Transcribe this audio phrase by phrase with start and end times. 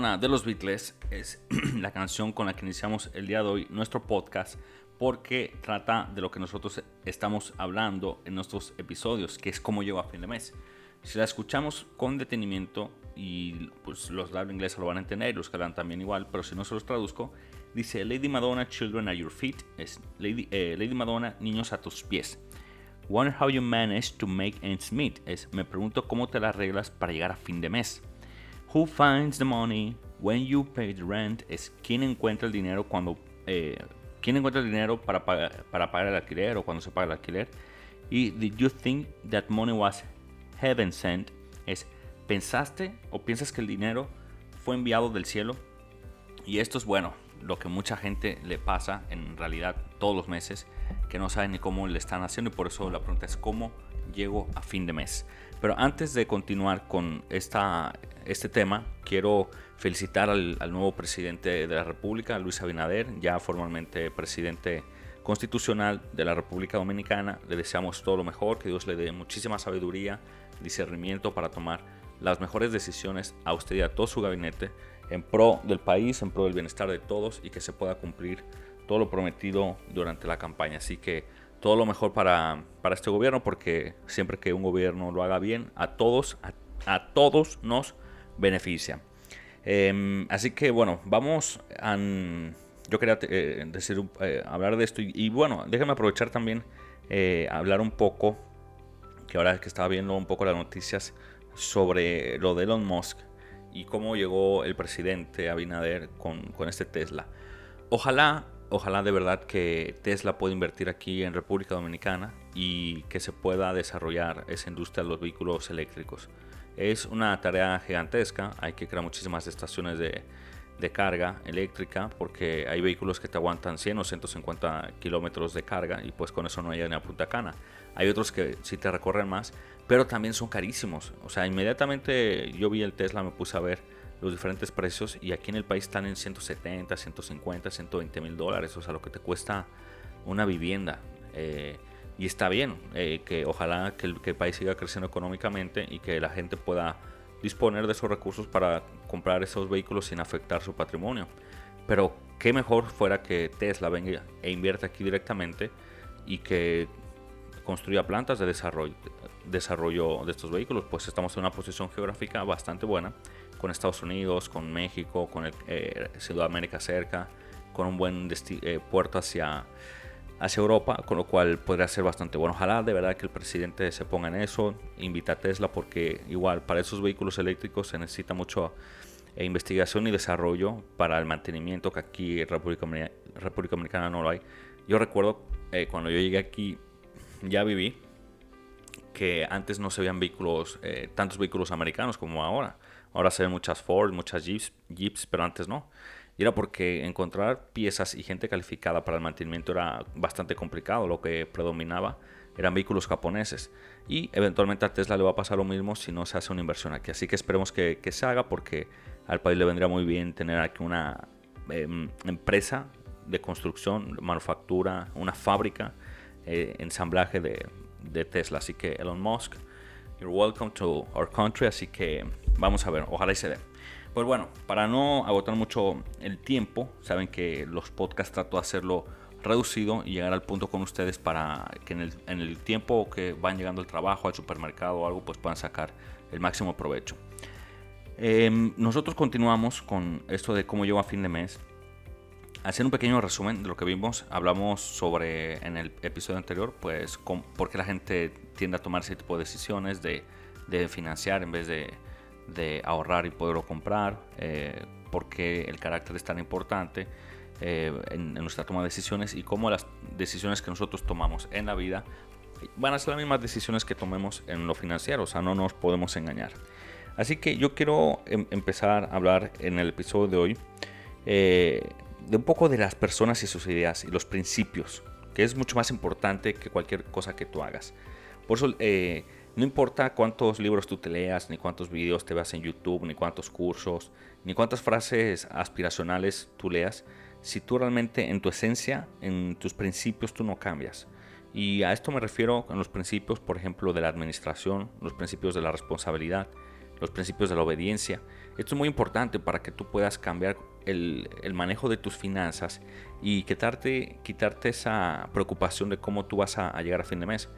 [0.00, 1.44] De los Beatles es
[1.76, 4.58] la canción con la que iniciamos el día de hoy nuestro podcast
[4.98, 9.98] porque trata de lo que nosotros estamos hablando en nuestros episodios, que es cómo llego
[9.98, 10.54] a fin de mes.
[11.02, 15.50] Si la escuchamos con detenimiento y pues los de inglesa lo van a entender, los
[15.50, 17.30] que hablan también igual, pero si no se los traduzco,
[17.74, 22.02] dice Lady Madonna, children at your feet, es Lady, eh, Lady Madonna, niños a tus
[22.02, 22.40] pies.
[23.10, 26.90] Wonder how you manage to make ends meet, es me pregunto cómo te las arreglas
[26.90, 28.02] para llegar a fin de mes.
[28.72, 31.42] Who finds the money when you pay the rent?
[31.48, 33.76] Es quién encuentra el dinero cuando eh,
[34.20, 37.12] quién encuentra el dinero para pagar, para pagar el alquiler o cuando se paga el
[37.12, 37.48] alquiler.
[38.10, 40.04] Y did you think that money was
[40.60, 41.32] heaven sent?
[41.66, 41.86] Es
[42.28, 44.08] pensaste o piensas que el dinero
[44.64, 45.56] fue enviado del cielo.
[46.46, 47.12] Y esto es bueno,
[47.42, 50.68] lo que mucha gente le pasa en realidad todos los meses,
[51.10, 53.72] que no saben ni cómo le están haciendo y por eso la pregunta es cómo
[54.14, 55.26] llego a fin de mes.
[55.60, 57.92] Pero antes de continuar con esta,
[58.24, 64.82] este tema, quiero felicitar al, nuevo presidente de la República, Luis Abinader, ya formalmente presidente
[65.22, 67.40] constitucional de la República Dominicana.
[67.48, 70.20] Le deseamos todo lo mejor, que Dios le dé muchísima sabiduría,
[70.62, 71.80] discernimiento para tomar
[72.20, 74.70] las mejores decisiones a usted y a todo su gabinete
[75.10, 78.44] en pro del país, en pro del bienestar de todos y que se pueda cumplir
[78.90, 80.78] todo lo prometido durante la campaña.
[80.78, 81.22] Así que
[81.60, 85.70] todo lo mejor para, para este gobierno porque siempre que un gobierno lo haga bien,
[85.76, 86.38] a todos,
[86.86, 87.94] a, todos nos
[88.36, 89.00] beneficia.
[89.64, 91.96] Em, así que bueno, vamos a...
[92.88, 96.64] Yo quería eh, decir, eh, hablar de esto y, bueno, déjenme aprovechar también
[97.10, 98.38] eh, hablar un poco,
[99.28, 101.14] que ahora que estaba viendo un poco las noticias
[101.54, 103.18] sobre lo de Elon Musk
[103.72, 107.28] y cómo llegó el presidente Abinader con, con este Tesla.
[107.88, 113.32] Ojalá ojalá de verdad que Tesla pueda invertir aquí en República Dominicana y que se
[113.32, 116.28] pueda desarrollar esa industria de los vehículos eléctricos.
[116.76, 120.22] Es una tarea gigantesca, hay que crear muchísimas estaciones de,
[120.94, 126.10] carga eléctrica porque hay vehículos que te aguantan 100 o 150 kilómetros de carga y
[126.10, 127.52] pues con eso no llegan a Punta Cana.
[127.94, 129.52] Hay otros que sí te recorren más,
[129.86, 131.12] pero también son carísimos.
[131.22, 133.82] O sea, inmediatamente yo vi el Tesla, me puse a ver
[134.20, 138.76] los diferentes precios y aquí en el país están en 170, 150, 120 mil dólares,
[138.76, 139.66] o sea, lo que te cuesta
[140.26, 141.00] una vivienda.
[141.34, 141.78] Eh,
[142.18, 146.28] y está bien, eh, que ojalá que el, país siga creciendo económicamente y que la
[146.28, 146.96] gente pueda
[147.42, 151.26] disponer de esos recursos para comprar esos vehículos sin afectar su patrimonio.
[151.86, 155.70] Pero qué mejor fuera que Tesla venga e invierta aquí directamente
[156.26, 156.88] y que
[157.64, 158.94] construya plantas de desarrollo,
[159.46, 163.14] desarrollo de estos vehículos, pues estamos en una posición geográfica bastante buena
[163.60, 167.28] con Estados Unidos, con México, con el, eh, Sudamérica cerca,
[167.72, 168.28] con un buen
[168.62, 169.66] eh, puerto hacia,
[170.38, 172.54] hacia Europa, con lo cual podría ser bastante bueno.
[172.54, 176.62] Ojalá de verdad que el presidente se ponga en eso, invita a Tesla, porque igual
[176.62, 178.74] para esos vehículos eléctricos se necesita mucho
[179.36, 182.86] eh, investigación y desarrollo para el mantenimiento que aquí en República,
[183.34, 184.40] República Dominicana no lo hay.
[184.88, 185.42] Yo recuerdo
[185.88, 186.78] cuando yo llegué aquí,
[187.42, 187.96] ya viví
[189.14, 190.80] que antes no se veían vehículos,
[191.14, 192.76] tantos vehículos americanos como ahora.
[193.12, 195.88] Ahora se ven muchas Ford, muchas Jeeps, Jeeps, pero antes no.
[196.36, 201.06] Y era porque encontrar piezas y gente calificada para el mantenimiento era bastante complicado.
[201.06, 202.18] Lo que predominaba
[202.56, 203.70] eran vehículos japoneses.
[204.08, 206.60] Y eventualmente a Tesla le va a pasar lo mismo si no se hace una
[206.60, 207.10] inversión aquí.
[207.10, 208.88] Así que esperemos que, se haga porque
[209.26, 211.28] al país le vendría muy bien tener aquí una
[211.68, 212.86] em, empresa
[213.26, 215.94] de construcción, manufactura, una fábrica,
[216.46, 217.66] eh, ensamblaje de,
[218.02, 218.58] de Tesla.
[218.58, 219.56] Así que Elon Musk,
[220.20, 221.66] you're welcome to our country.
[221.66, 222.24] Así que
[222.60, 223.56] Vamos a ver, ojalá y se dé.
[224.12, 229.06] Pues bueno, para no agotar mucho el tiempo, saben que los podcasts trato de hacerlo
[229.42, 233.80] reducido y llegar al punto con ustedes para que en el, tiempo que van llegando
[233.80, 235.94] al trabajo, al supermercado o algo, pues puedan sacar
[236.32, 237.16] el máximo provecho.
[238.18, 241.58] Em, nosotros continuamos con esto de cómo llevo a fin de mes.
[242.62, 247.18] Hacer un pequeño resumen de lo que vimos, hablamos sobre en el episodio anterior, pues
[247.18, 250.22] por qué la gente tiende a tomar ese tipo de decisiones de
[250.88, 251.90] financiar en vez de,
[252.54, 257.06] de ahorrar y poderlo comprar, eh, porque el carácter es tan importante
[257.60, 259.86] eh, en, nuestra toma de decisiones y cómo las
[260.16, 262.04] decisiones que nosotros tomamos en la vida
[262.76, 265.74] van a ser las mismas decisiones que tomemos en lo financiero, o sea, no nos
[265.74, 266.52] podemos engañar.
[267.16, 270.58] Así que yo quiero em, empezar a hablar en el episodio de hoy
[271.26, 271.82] eh,
[272.28, 275.02] de un poco de las personas y sus ideas y los principios,
[275.34, 277.94] que es mucho más importante que cualquier cosa que tú hagas.
[278.46, 282.62] Por eso no importa cuántos libros tú te leas, ni cuántos videos te veas en
[282.62, 284.12] YouTube, ni cuántos cursos,
[284.44, 287.04] ni cuántas frases aspiracionales tú leas,
[287.42, 291.08] si tú realmente en tu esencia, en tus principios, tú no cambias.
[291.52, 295.54] Y a esto me refiero en los principios, por ejemplo, de la administración, los principios
[295.54, 296.48] de la responsabilidad,
[297.00, 298.20] los principios de la obediencia.
[298.58, 302.80] Esto es muy importante para que tú puedas cambiar el, manejo de tus finanzas
[303.22, 307.48] y quitarte, quitarte esa preocupación de cómo tú vas a, llegar a fin de mes.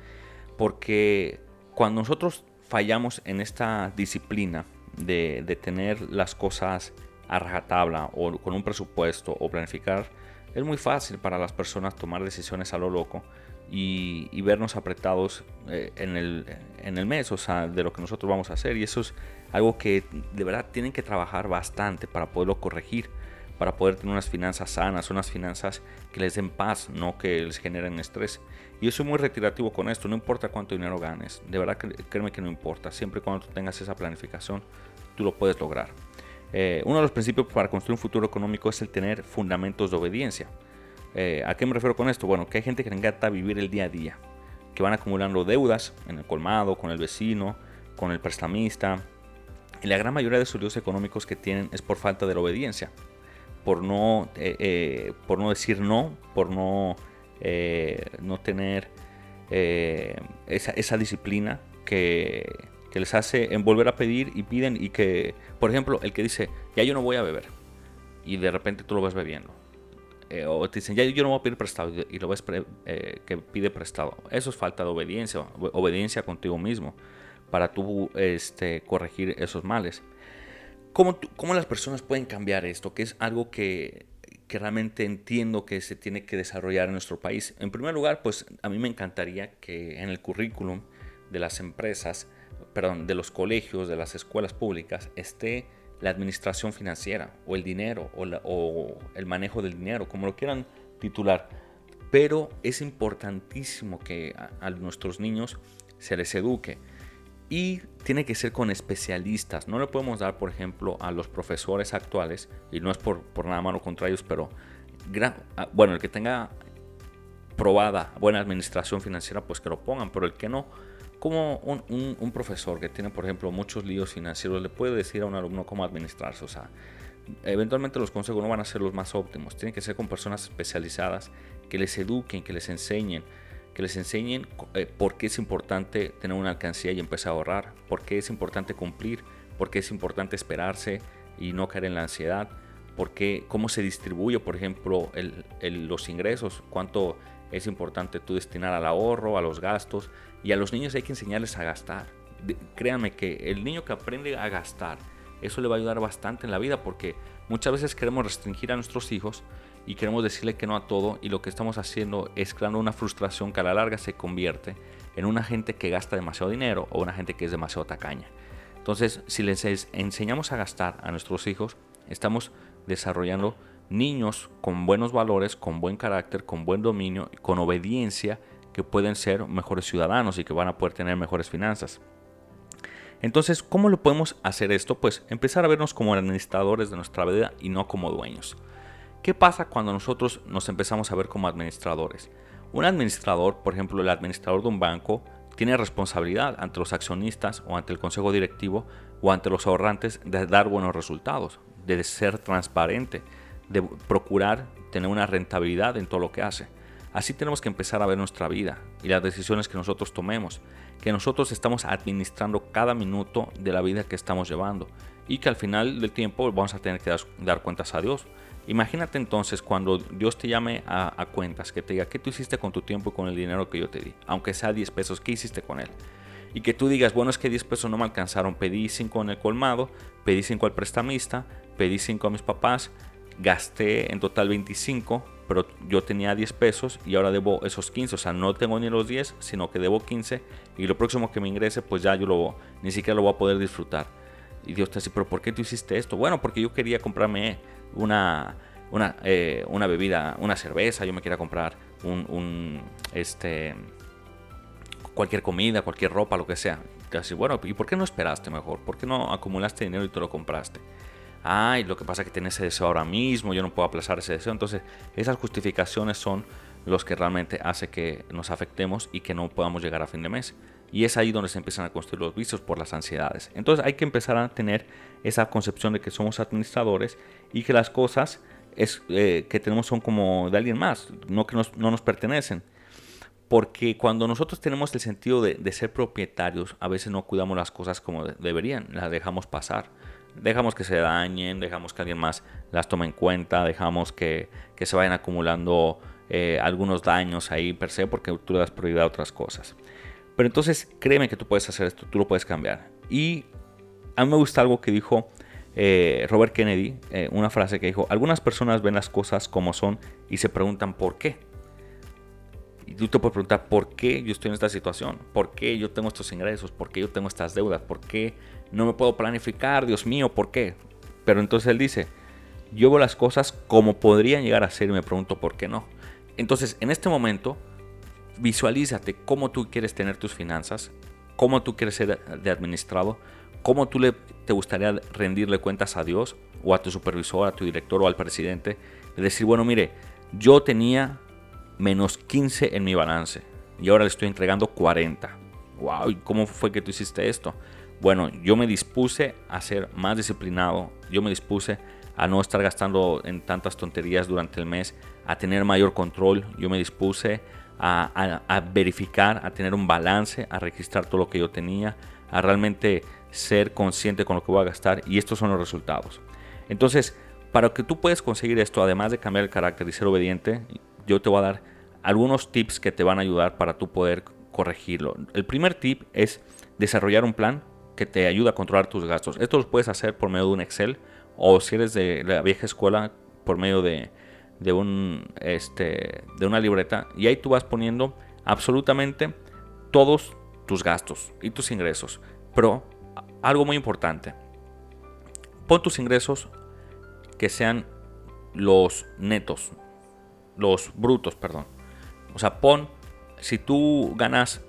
[0.58, 1.40] Porque
[1.74, 4.64] cuando nosotros fallamos en esta disciplina
[4.96, 6.92] de, de tener las cosas
[7.28, 10.06] a rajatabla o con un presupuesto o planificar,
[10.54, 13.22] es muy fácil para las personas tomar decisiones a lo loco
[13.74, 16.44] y, vernos apretados eh, en, el,
[16.82, 18.76] en el mes, o sea, de lo que nosotros vamos a hacer.
[18.76, 19.14] Y eso es
[19.50, 20.04] algo que
[20.34, 23.08] de verdad tienen que trabajar bastante para poderlo corregir,
[23.58, 25.80] para poder tener unas finanzas sanas, unas finanzas
[26.12, 28.42] que les den paz, no que les generen estrés.
[28.82, 32.30] Y yo soy muy retirativo con esto, no importa cuánto dinero ganes, de verdad créeme
[32.30, 34.62] que no importa, siempre y cuando tú tengas esa planificación,
[35.16, 35.88] tú lo puedes lograr.
[36.52, 39.96] Eh, uno de los principios para construir un futuro económico es el tener fundamentos de
[39.96, 40.48] obediencia.
[41.14, 42.26] Eh, ¿A qué me refiero con esto?
[42.26, 44.18] Bueno, que hay gente que le encanta vivir el día a día,
[44.74, 47.56] que van acumulando deudas en el colmado, con el vecino,
[47.96, 49.02] con el prestamista.
[49.82, 52.40] Y la gran mayoría de sus líos económicos que tienen es por falta de la
[52.40, 52.90] obediencia,
[53.64, 56.96] por no, eh, por no decir no, por no,
[58.20, 58.88] no tener
[59.50, 62.46] esa, disciplina que,
[62.94, 66.84] les hace volver a pedir y piden y que, por ejemplo, el que dice, ya
[66.84, 67.46] yo no voy a beber
[68.24, 69.61] y de repente tú lo ves bebiendo.
[70.32, 72.42] Eh, o te dicen, ya yo no voy a pedir prestado y lo ves
[72.86, 74.16] eh, que pide prestado.
[74.30, 76.94] Eso es falta de obediencia, obediencia contigo mismo
[77.50, 80.02] para tú este, corregir esos males.
[80.94, 82.94] ¿Cómo, ¿Cómo, las personas pueden cambiar esto?
[82.94, 84.06] Que es algo que,
[84.48, 87.54] que realmente entiendo que se tiene que desarrollar en nuestro país.
[87.58, 90.80] En primer lugar, pues a mí me encantaría que en el currículum
[91.30, 92.26] de las empresas
[92.72, 95.66] perdón, de los colegios, de las escuelas públicas, esté
[96.02, 100.66] la administración financiera o el dinero o, el manejo del dinero, como lo quieran
[100.98, 101.48] titular.
[102.10, 105.58] Pero es importantísimo que a, nuestros niños
[105.98, 106.78] se les eduque
[107.48, 109.68] y tiene que ser con especialistas.
[109.68, 113.46] No le podemos dar, por ejemplo, a los profesores actuales, y no es por, por
[113.46, 114.50] nada malo contra ellos, pero
[115.56, 116.50] ah, bueno, el que tenga
[117.56, 120.66] probada buena administración financiera, pues que lo pongan, pero el que no,
[121.22, 125.36] como un, profesor que tiene, por ejemplo, muchos líos financieros le puede decir a un
[125.36, 126.44] alumno cómo administrarse?
[126.44, 126.68] O sea,
[127.44, 129.56] eventualmente los consejos no van a ser los más óptimos.
[129.56, 131.30] Tienen que ser con personas especializadas
[131.68, 133.22] que les eduquen, que les enseñen,
[133.72, 137.72] que les enseñen eh, por qué es importante tener una alcancía y empezar a ahorrar,
[137.88, 139.22] por qué es importante cumplir,
[139.58, 141.00] por qué es importante esperarse
[141.38, 142.48] y no caer en la ansiedad,
[142.96, 145.12] por qué, cómo se distribuye, por ejemplo,
[145.60, 147.16] los ingresos, cuánto
[147.52, 150.10] es importante tú destinar al ahorro, a los gastos
[150.42, 152.06] y a los niños hay que enseñarles a gastar.
[152.74, 154.98] Créanme que el niño que aprende a gastar,
[155.42, 157.14] eso le va a ayudar bastante en la vida porque
[157.48, 159.44] muchas veces queremos restringir a nuestros hijos
[159.86, 162.92] y queremos decirle que no a todo y lo que estamos haciendo es creando una
[162.92, 164.76] frustración que a la larga se convierte
[165.16, 168.28] en una gente que gasta demasiado dinero o una gente que es demasiado tacaña.
[168.78, 171.76] Entonces, si les enseñamos a gastar a nuestros hijos,
[172.08, 172.50] estamos
[172.86, 173.56] desarrollando
[173.92, 178.40] niños con buenos valores, con buen carácter, con buen dominio, con obediencia,
[178.72, 182.00] que pueden ser mejores ciudadanos y que van a poder tener mejores finanzas.
[183.20, 184.98] Entonces, ¿cómo lo podemos hacer esto?
[184.98, 188.56] Pues empezar a vernos como administradores de nuestra vida y no como dueños.
[189.22, 192.30] ¿Qué pasa cuando nosotros nos empezamos a ver como administradores?
[192.72, 195.22] Un administrador, por ejemplo, el administrador de un banco,
[195.54, 198.86] tiene responsabilidad ante los accionistas o ante el consejo directivo
[199.20, 203.22] o ante los ahorrantes de dar buenos resultados, de ser transparente,
[203.72, 206.68] de procurar tener una rentabilidad en todo lo que hace.
[207.12, 210.62] Así tenemos que empezar a ver nuestra vida y las decisiones que nosotros tomemos,
[211.00, 214.88] que nosotros estamos administrando cada minuto de la vida que estamos llevando
[215.28, 218.26] y que al final del tiempo vamos a tener que dar, cuentas a Dios.
[218.66, 222.72] Imagínate entonces cuando Dios te llame a, cuentas, que te diga, ¿qué tú hiciste con
[222.72, 224.14] tu tiempo y con el dinero que yo te di?
[224.26, 225.88] Aunque sea 10 pesos, ¿qué hiciste con él?
[226.54, 229.30] Y que tú digas, bueno, es que 10 pesos no me alcanzaron, pedí 5 en
[229.30, 229.90] el colmado,
[230.24, 232.90] pedí 5 al prestamista, pedí 5 a mis papás,
[233.42, 238.18] gasté en total 25, pero yo tenía 10 pesos y ahora debo esos 15, o
[238.18, 240.40] sea, no tengo ni los 10, sino que debo 15
[240.78, 243.38] y lo próximo que me ingrese, pues ya yo lo, ni siquiera lo voy a
[243.38, 244.06] poder disfrutar.
[244.64, 246.16] Y Dios te dice, pero ¿por qué tú hiciste esto?
[246.16, 247.58] Bueno, porque yo quería comprarme
[247.94, 248.56] una,
[248.92, 252.80] una, eh, una bebida, una cerveza, yo me quería comprar un,
[253.12, 253.74] este,
[255.14, 256.78] cualquier comida, cualquier ropa, lo que sea.
[257.10, 258.78] Te bueno, ¿y por qué no esperaste mejor?
[258.80, 260.80] ¿Por qué no acumulaste dinero y te lo compraste?
[261.42, 264.18] Ay, lo que pasa es que tienes ese deseo ahora mismo, yo no puedo aplazar
[264.18, 264.52] ese deseo.
[264.52, 264.82] Entonces,
[265.16, 266.44] esas justificaciones son
[266.86, 270.28] los que realmente hace que nos afectemos y que no podamos llegar a fin de
[270.28, 270.54] mes.
[270.90, 273.50] Y es ahí donde se empiezan a construir los vicios por las ansiedades.
[273.54, 274.86] Entonces hay que empezar a tener
[275.24, 277.16] esa concepción de que somos administradores
[277.52, 278.40] y que las cosas
[278.76, 282.62] eh, que tenemos son como de alguien más, no que no nos pertenecen.
[283.48, 288.00] Porque cuando nosotros tenemos el sentido de, ser propietarios, a veces no cuidamos las cosas
[288.00, 289.90] como deberían, las dejamos pasar
[290.36, 294.48] dejamos que se dañen, dejamos que alguien más las tome en cuenta, dejamos que,
[294.80, 299.06] se vayan acumulando eh, algunos daños ahí per se porque tú le das prioridad a
[299.06, 299.76] otras cosas.
[300.36, 302.88] Pero entonces créeme que tú puedes hacer esto, tú lo puedes cambiar.
[303.08, 303.44] Y
[304.16, 305.30] a mí me gusta algo que dijo
[305.74, 309.98] eh, Robert Kennedy, eh, una frase que dijo, algunas personas ven las cosas como son
[310.28, 311.36] y se preguntan por qué.
[312.86, 315.90] Y tú te puedes preguntar por qué yo estoy en esta situación, por qué yo
[315.90, 318.34] tengo estos ingresos, por qué yo tengo estas deudas, por qué
[318.72, 320.74] no me puedo planificar, Dios mío, por qué.
[321.24, 322.08] Pero entonces él dice,
[322.72, 325.84] yo veo las cosas como podrían llegar a ser y me pregunto por qué no.
[326.36, 327.56] Entonces, en este momento,
[328.38, 330.90] visualízate cómo tú quieres tener tus finanzas,
[331.36, 333.18] cómo tú quieres ser de administrado,
[333.62, 337.64] cómo tú le, te gustaría rendirle cuentas a Dios o a tu supervisor, a tu
[337.64, 338.78] director o al presidente.
[339.16, 339.90] De decir, bueno, mire,
[340.38, 341.18] yo tenía
[341.78, 343.42] menos 15 en mi balance
[343.80, 345.38] y ahora le estoy entregando 40.
[345.78, 346.10] ¡Wow!
[346.10, 347.54] ¿Y cómo fue que tú hiciste esto?
[348.02, 351.78] Bueno, yo me dispuse a ser más disciplinado, yo me dispuse
[352.16, 356.68] a no estar gastando en tantas tonterías durante el mes, a tener mayor control, yo
[356.68, 357.40] me dispuse
[357.78, 361.96] a, verificar, a tener un balance, a registrar todo lo que yo tenía,
[362.28, 366.20] a realmente ser consciente con lo que voy a gastar y estos son los resultados.
[366.68, 367.16] Entonces,
[367.52, 370.60] para que tú puedas conseguir esto, además de cambiar el carácter y ser obediente,
[371.06, 371.62] yo te voy a dar
[372.02, 375.14] algunos tips que te van a ayudar para tú poder corregirlo.
[375.34, 376.40] El primer tip es
[376.78, 377.62] desarrollar un plan
[378.02, 379.36] que te ayude a controlar tus gastos.
[379.38, 380.98] Esto lo puedes hacer por medio de un Excel
[381.36, 383.12] o si eres de la vieja escuela
[383.44, 384.10] por medio de,
[384.58, 389.32] de, un, este, de una libreta y ahí tú vas poniendo absolutamente
[389.92, 392.20] todos tus gastos y tus ingresos.
[392.56, 392.82] Pero
[393.40, 394.34] algo muy importante,
[395.68, 396.48] pon tus ingresos
[397.38, 397.86] que sean
[398.52, 399.70] los netos,
[400.56, 401.66] los brutos, perdón.
[402.34, 402.88] O sea, pon,
[403.38, 404.60] si tú ganas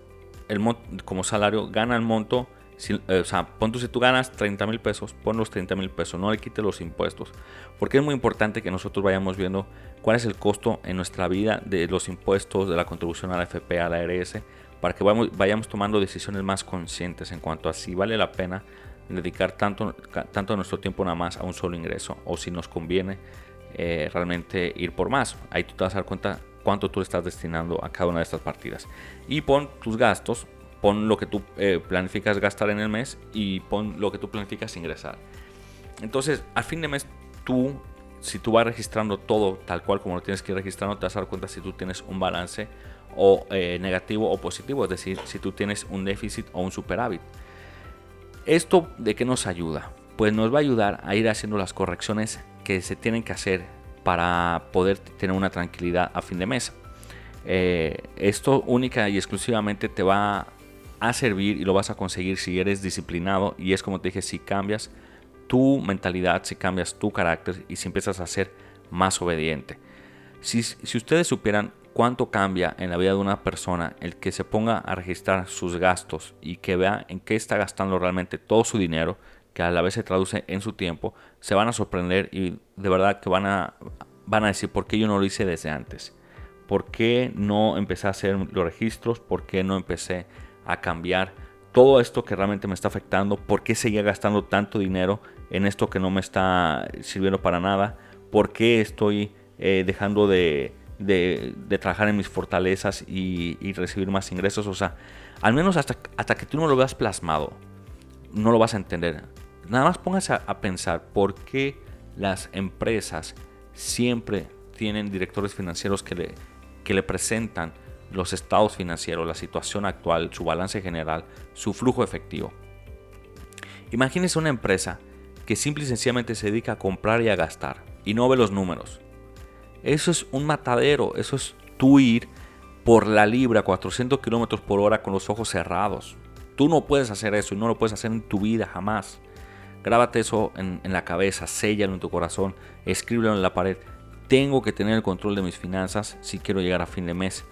[0.49, 0.61] el
[1.03, 2.47] como salario, gana el monto,
[2.83, 5.73] si, eh, o sea, pon tú, si tú ganas 30 mil pesos, pon los 30
[5.77, 7.31] mil pesos, no le quites los impuestos.
[7.79, 9.65] Porque es muy importante que nosotros vayamos viendo
[10.01, 13.43] cuál es el costo en nuestra vida de los impuestos, de la contribución a la
[13.43, 14.41] FP, a la ARS,
[14.81, 18.63] para que vayamos, vayamos tomando decisiones más conscientes en cuanto a si vale la pena
[19.07, 19.93] dedicar tanto,
[20.31, 23.17] tanto nuestro tiempo nada más a un solo ingreso o si nos conviene
[23.75, 25.37] eh, realmente ir por más.
[25.51, 28.23] Ahí tú te vas a dar cuenta cuánto tú estás destinando a cada una de
[28.23, 28.87] estas partidas.
[29.27, 30.47] Y pon tus gastos,
[30.83, 34.29] pon lo que tú eh, planificas gastar en el mes y pon lo que tú
[34.29, 35.17] planificas ingresar.
[36.01, 37.07] Entonces, al fin de mes,
[37.45, 37.79] tú,
[38.19, 41.15] si tú vas registrando todo tal cual como lo tienes que ir registrando, te vas
[41.15, 42.67] a dar cuenta si tú tienes un balance
[43.15, 47.21] o eh, negativo o positivo, es decir, si tú tienes un déficit o un superávit.
[48.45, 49.93] ¿Esto de qué nos ayuda?
[50.17, 53.63] Pues nos va a ayudar a ir haciendo las correcciones que se tienen que hacer
[54.03, 56.73] para poder tener una tranquilidad a fin de mes.
[57.45, 60.47] Eh, esto única y exclusivamente te va
[61.03, 64.21] a servir y lo vas a conseguir si eres disciplinado y es como te dije,
[64.21, 64.89] si cambias
[65.47, 68.53] tu mentalidad, si cambias tu carácter y si empiezas a ser
[68.89, 69.77] más obediente.
[70.39, 74.45] Si, si ustedes supieran cuánto cambia en la vida de una persona el que se
[74.45, 78.77] ponga a registrar sus gastos y que vea en qué está gastando realmente todo su
[78.77, 79.17] dinero,
[79.53, 82.89] que a la vez se traduce en su tiempo, se van a sorprender y de
[82.89, 83.73] verdad que van a,
[84.25, 86.15] van a decir, ¿por qué yo no lo hice desde antes?
[86.65, 89.19] ¿Por qué no empecé a hacer los registros?
[89.19, 90.25] ¿Por qué no empecé
[90.65, 91.33] a cambiar
[91.71, 93.37] todo esto que realmente me está afectando?
[93.37, 97.97] ¿Por qué seguía gastando tanto dinero en esto que no me está sirviendo para nada?
[98.31, 104.67] ¿Por qué estoy eh, dejando de, de, trabajar en mis fortalezas y, recibir más ingresos.
[104.67, 104.95] O sea,
[105.41, 107.53] al menos hasta, hasta que tú no lo veas plasmado,
[108.31, 109.23] no lo vas a entender.
[109.67, 111.79] Nada más póngase a, pensar por qué
[112.15, 113.35] las empresas
[113.73, 116.35] siempre tienen directores financieros que le,
[116.83, 117.73] que le presentan
[118.13, 122.53] los estados financieros, la situación actual, su balance general, su flujo efectivo.
[123.91, 124.99] Imagínese una empresa
[125.45, 128.51] que simple y sencillamente se dedica a comprar y a gastar y no ve los
[128.51, 129.01] números.
[129.83, 132.29] Eso es un matadero, eso es tú ir
[132.83, 136.15] por la libra a 400 kilómetros por hora con los ojos cerrados.
[136.55, 139.19] Tú no puedes hacer eso y no lo puedes hacer en tu vida jamás.
[139.83, 142.55] Grábate eso en, la cabeza, séllalo en tu corazón,
[142.85, 143.77] escríbelo en la pared.
[144.27, 147.45] Tengo que tener el control de mis finanzas si quiero llegar a fin de mes.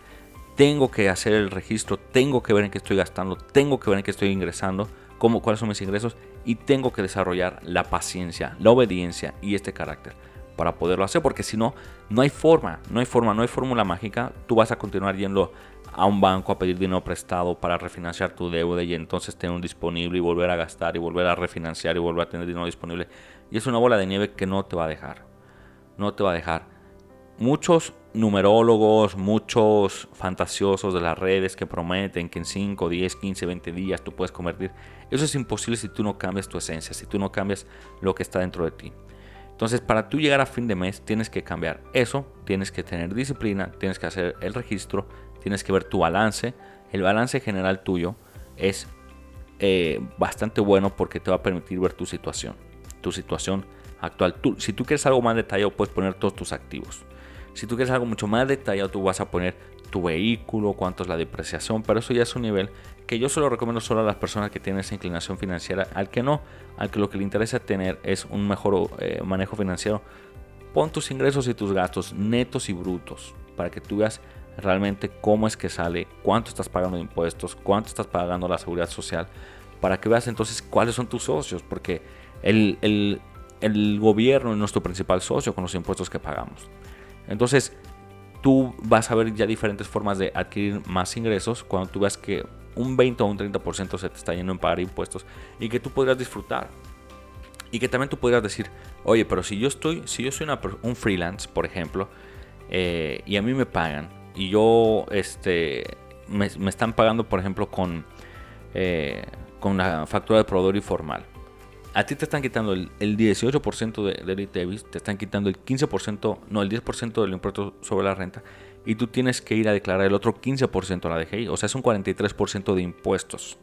[0.55, 4.00] Tengo que hacer el registro, tengo que ver en qué estoy gastando, tengo que ver
[4.00, 8.55] en qué estoy ingresando, cómo, cuáles son mis ingresos y tengo que desarrollar la paciencia,
[8.60, 10.13] la obediencia y este carácter
[10.55, 11.74] para poderlo hacer, porque si no,
[12.10, 14.31] no hay forma, no hay forma, no hay fórmula mágica.
[14.46, 15.51] Tú vas a continuar yendo
[15.93, 19.62] a un banco a pedir dinero prestado para refinanciar tu deuda y entonces tener un
[19.62, 23.08] disponible y volver a gastar y volver a refinanciar y volver a tener dinero disponible.
[23.50, 25.25] Y es una bola de nieve que no te va a dejar.
[25.98, 26.71] No te va a dejar.
[27.42, 33.72] Muchos numerólogos, muchos fantasiosos de las redes que prometen que en 5, 10, 15, 20
[33.72, 34.72] días tú puedes convertir.
[35.10, 37.66] Eso es imposible si tú no cambias tu esencia, si tú no cambias
[38.00, 38.94] lo que está dentro de ti.
[39.50, 43.12] Entonces, para tú llegar a fin de mes, tienes que cambiar eso, tienes que tener
[43.16, 45.08] disciplina, tienes que hacer el registro,
[45.42, 46.54] tienes que ver tu balance.
[46.92, 48.16] El balance general tuyo
[48.56, 48.88] es
[49.58, 52.56] eh, bastante bueno porque te va a permitir ver tu situación,
[53.02, 53.66] tu situación
[54.00, 54.36] actual.
[54.58, 57.04] si tú quieres algo más detallado, puedes poner todos tus activos.
[57.53, 59.55] Si tú quieres algo mucho más detallado, tú vas a poner
[59.89, 62.70] tu vehículo, cuánto es la depreciación, pero eso ya es un nivel
[63.05, 65.88] que yo solo recomiendo solo a las personas que tienen esa inclinación financiera.
[65.93, 66.41] Al que no,
[66.77, 70.01] al que lo que le interesa tener es un mejor eh, manejo financiero,
[70.74, 74.22] pon tus ingresos y tus gastos netos y brutos para que tú veas
[74.58, 78.89] realmente cómo es que sale, cuánto estás pagando de impuestos, cuánto estás pagando la seguridad
[78.89, 79.27] social,
[79.79, 82.01] para que veas entonces cuáles son tus socios, porque
[82.43, 83.22] el, el,
[83.60, 86.70] el gobierno es nuestro principal socio con los impuestos que pagamos.
[87.28, 87.75] Entonces,
[88.42, 92.46] tú vas a ver ya diferentes formas de adquirir más ingresos cuando tú veas que
[92.75, 95.25] un 20 o un 30% se te está yendo en pagar impuestos
[95.60, 96.70] y que tú podrías disfrutar.
[97.72, 98.68] Y que también tú podrías decir,
[99.06, 100.48] oye, pero si yo estoy, si yo soy
[100.82, 102.10] un freelance, por ejemplo,
[102.70, 105.98] eh, y a mí me pagan, y yo este,
[106.28, 108.06] me, están pagando, por ejemplo, con,
[108.74, 109.24] eh,
[109.62, 111.25] con la factura de proveedor informal
[111.94, 116.40] a ti te están quitando el, 18% de, del ITEVIS, te están quitando el 15%,
[116.50, 118.44] no, el 10% del impuesto sobre la renta,
[118.86, 121.48] y tú tienes que ir a declarar el otro 15% a la DGI.
[121.50, 123.58] O sea, es un 43% de impuestos.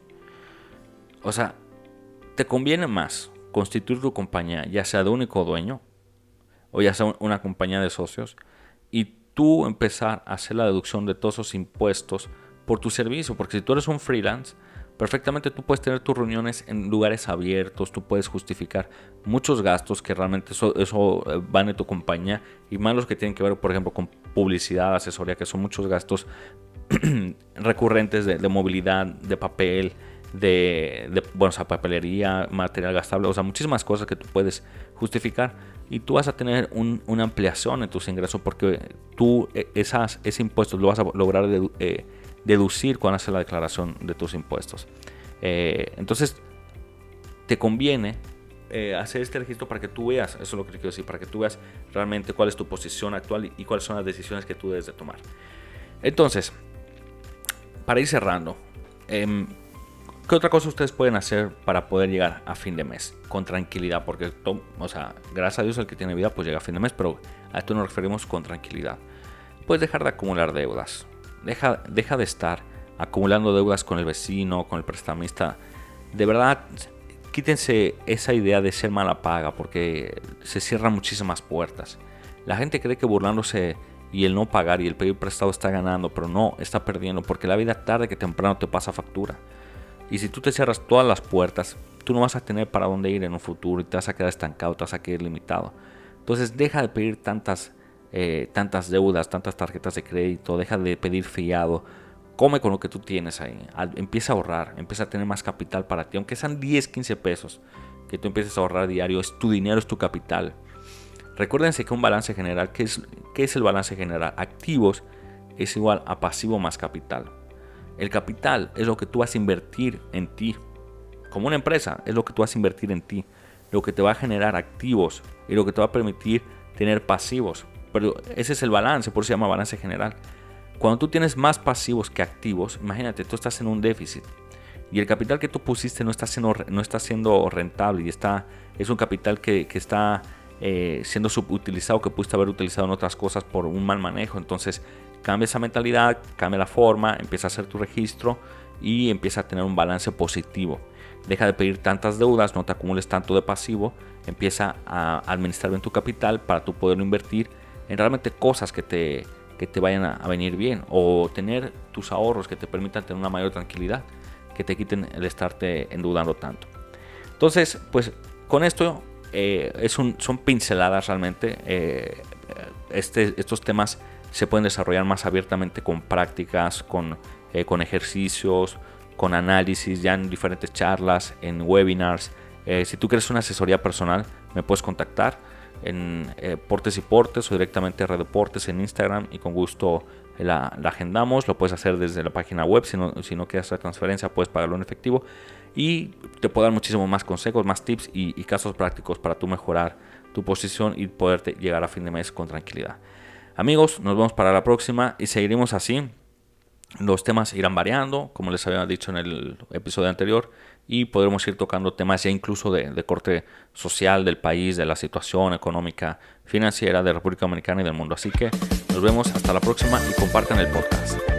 [1.22, 1.54] O sea,
[2.36, 5.80] te conviene más constituir tu compañía, ya sea de único dueño,
[6.70, 8.36] o ya sea una compañía de socios,
[8.90, 12.28] y tú empezar a hacer la deducción de todos esos impuestos
[12.66, 13.36] por tu servicio.
[13.36, 14.54] Porque si tú eres un freelance,
[14.98, 18.90] perfectamente tú puedes tener tus reuniones en lugares abiertos, tú puedes justificar
[19.24, 23.34] muchos gastos que realmente eso, eh, van de tu compañía y más los que tienen
[23.34, 26.26] que ver, por ejemplo, con publicidad, asesoría, que son muchos gastos
[27.54, 29.92] recurrentes de, movilidad, de papel,
[30.32, 35.54] de, de bueno, papelería, material gastable, o sea, muchísimas cosas que tú puedes justificar
[35.90, 38.80] y tú vas a tener una ampliación en tus ingresos porque
[39.16, 42.04] tú e, esas, ese impuesto lo vas a lograr de, eh,
[42.44, 44.86] deducir cuando haces la declaración de tus impuestos.
[45.42, 46.36] Eh, entonces,
[47.46, 48.16] te conviene
[48.70, 51.18] eh, hacer este registro para que tú veas, eso es lo que quiero decir, para
[51.18, 51.58] que tú veas
[51.94, 54.92] realmente cuál es tu posición actual y, cuáles son las decisiones que tú debes de
[54.92, 55.16] tomar.
[56.02, 56.52] Entonces,
[57.86, 58.58] para ir cerrando,
[59.08, 59.46] em,
[60.28, 64.04] ¿qué otra cosa ustedes pueden hacer para poder llegar a fin de mes con tranquilidad?
[64.04, 64.30] Porque,
[64.78, 66.92] o sea, gracias a Dios el que tiene vida pues llega a fin de mes,
[66.92, 67.18] pero
[67.52, 68.98] a esto nos referimos con tranquilidad.
[69.66, 71.06] Puedes dejar de acumular deudas.
[71.44, 72.62] Deja, deja de estar
[72.98, 75.56] acumulando deudas con el vecino, con el prestamista.
[76.12, 76.64] De verdad,
[77.32, 81.98] quítense esa idea de ser mala paga porque se cierran muchísimas puertas.
[82.46, 83.76] La gente cree que burlándose
[84.12, 87.46] y el no pagar y el pedir prestado está ganando, pero no, está perdiendo porque
[87.46, 89.36] la vida tarde que temprano te pasa factura.
[90.10, 93.10] Y si tú te cierras todas las puertas, tú no vas a tener para dónde
[93.10, 95.74] ir en un futuro y te vas a quedar estancado, te vas a quedar limitado.
[96.20, 97.72] Entonces deja de pedir tantas
[98.12, 101.84] eh, tantas deudas, tantas tarjetas de crédito, deja de pedir fiado,
[102.36, 103.58] come con lo que tú tienes ahí,
[103.96, 107.60] empieza a ahorrar, empieza a tener más capital para ti, aunque sean 10, 15 pesos
[108.08, 110.54] que tú empieces a ahorrar diario, es tu dinero, es tu capital.
[111.36, 113.00] Recuérdense que un balance general, ¿qué es,
[113.34, 114.34] qué es el balance general?
[114.36, 115.04] Activos
[115.56, 117.26] es igual a pasivo más capital.
[117.98, 120.56] El capital es lo que tú vas a invertir en ti.
[121.30, 123.24] Como una empresa, es lo que tú vas a invertir en ti.
[123.70, 126.42] Lo que te va a generar activos y lo que te va a permitir
[126.76, 127.66] tener pasivos.
[128.36, 130.14] Ese es el balance, por eso se llama balance general.
[130.78, 134.24] Cuando tú tienes más pasivos que activos, imagínate, tú estás en un déficit
[134.90, 138.46] y el capital que tú pusiste no está siendo, no está siendo rentable y está,
[138.78, 140.22] es un capital que, está
[140.60, 144.38] eh, siendo subutilizado, que pudiste haber utilizado en otras cosas por un mal manejo.
[144.38, 144.82] Entonces
[145.22, 148.38] cambia esa mentalidad, cambia la forma, empieza a hacer tu registro
[148.80, 150.80] y empieza a tener un balance positivo.
[151.26, 153.92] Deja de pedir tantas deudas, no te acumules tanto de pasivo,
[154.26, 157.50] empieza a administrar bien tu capital para tú poderlo invertir
[157.88, 159.26] en realmente cosas que te,
[159.58, 163.28] que te vayan a, venir bien o tener tus ahorros que te permitan tener una
[163.28, 164.04] mayor tranquilidad,
[164.54, 166.68] que te quiten el estarte endeudando tanto.
[167.32, 168.12] Entonces, pues
[168.46, 171.58] con esto eh, es un, son pinceladas realmente.
[171.66, 172.22] Eh,
[172.90, 173.98] este, estos temas
[174.30, 177.18] se pueden desarrollar más abiertamente con prácticas, con,
[177.52, 178.78] eh, con ejercicios,
[179.16, 182.30] con análisis, ya en diferentes charlas, en webinars.
[182.84, 184.24] si tú quieres una asesoría personal,
[184.54, 185.38] me puedes contactar
[185.82, 188.26] en eh, Portes y Portes o directamente a Red
[188.68, 190.04] en Instagram y con gusto
[190.38, 191.48] la, agendamos.
[191.48, 192.84] Lo puedes hacer desde la página web.
[192.84, 195.22] Si no, si no quieres transferencia, puedes pagarlo en efectivo.
[195.74, 196.08] Y
[196.40, 199.96] te puedo dar muchísimo más consejos, más tips y, y casos prácticos para tú mejorar
[200.32, 202.96] tu posición y poderte llegar a fin de mes con tranquilidad.
[203.56, 206.08] Amigos, nos vemos para la próxima y seguiremos así.
[207.00, 210.50] Los temas irán variando, como les había dicho en el episodio anterior,
[210.86, 214.96] y podremos ir tocando temas ya incluso de, de corte social del país, de la
[214.96, 218.14] situación económica, financiera de República Dominicana y del mundo.
[218.14, 218.50] Así que
[218.88, 221.37] nos vemos hasta la próxima y compartan el podcast.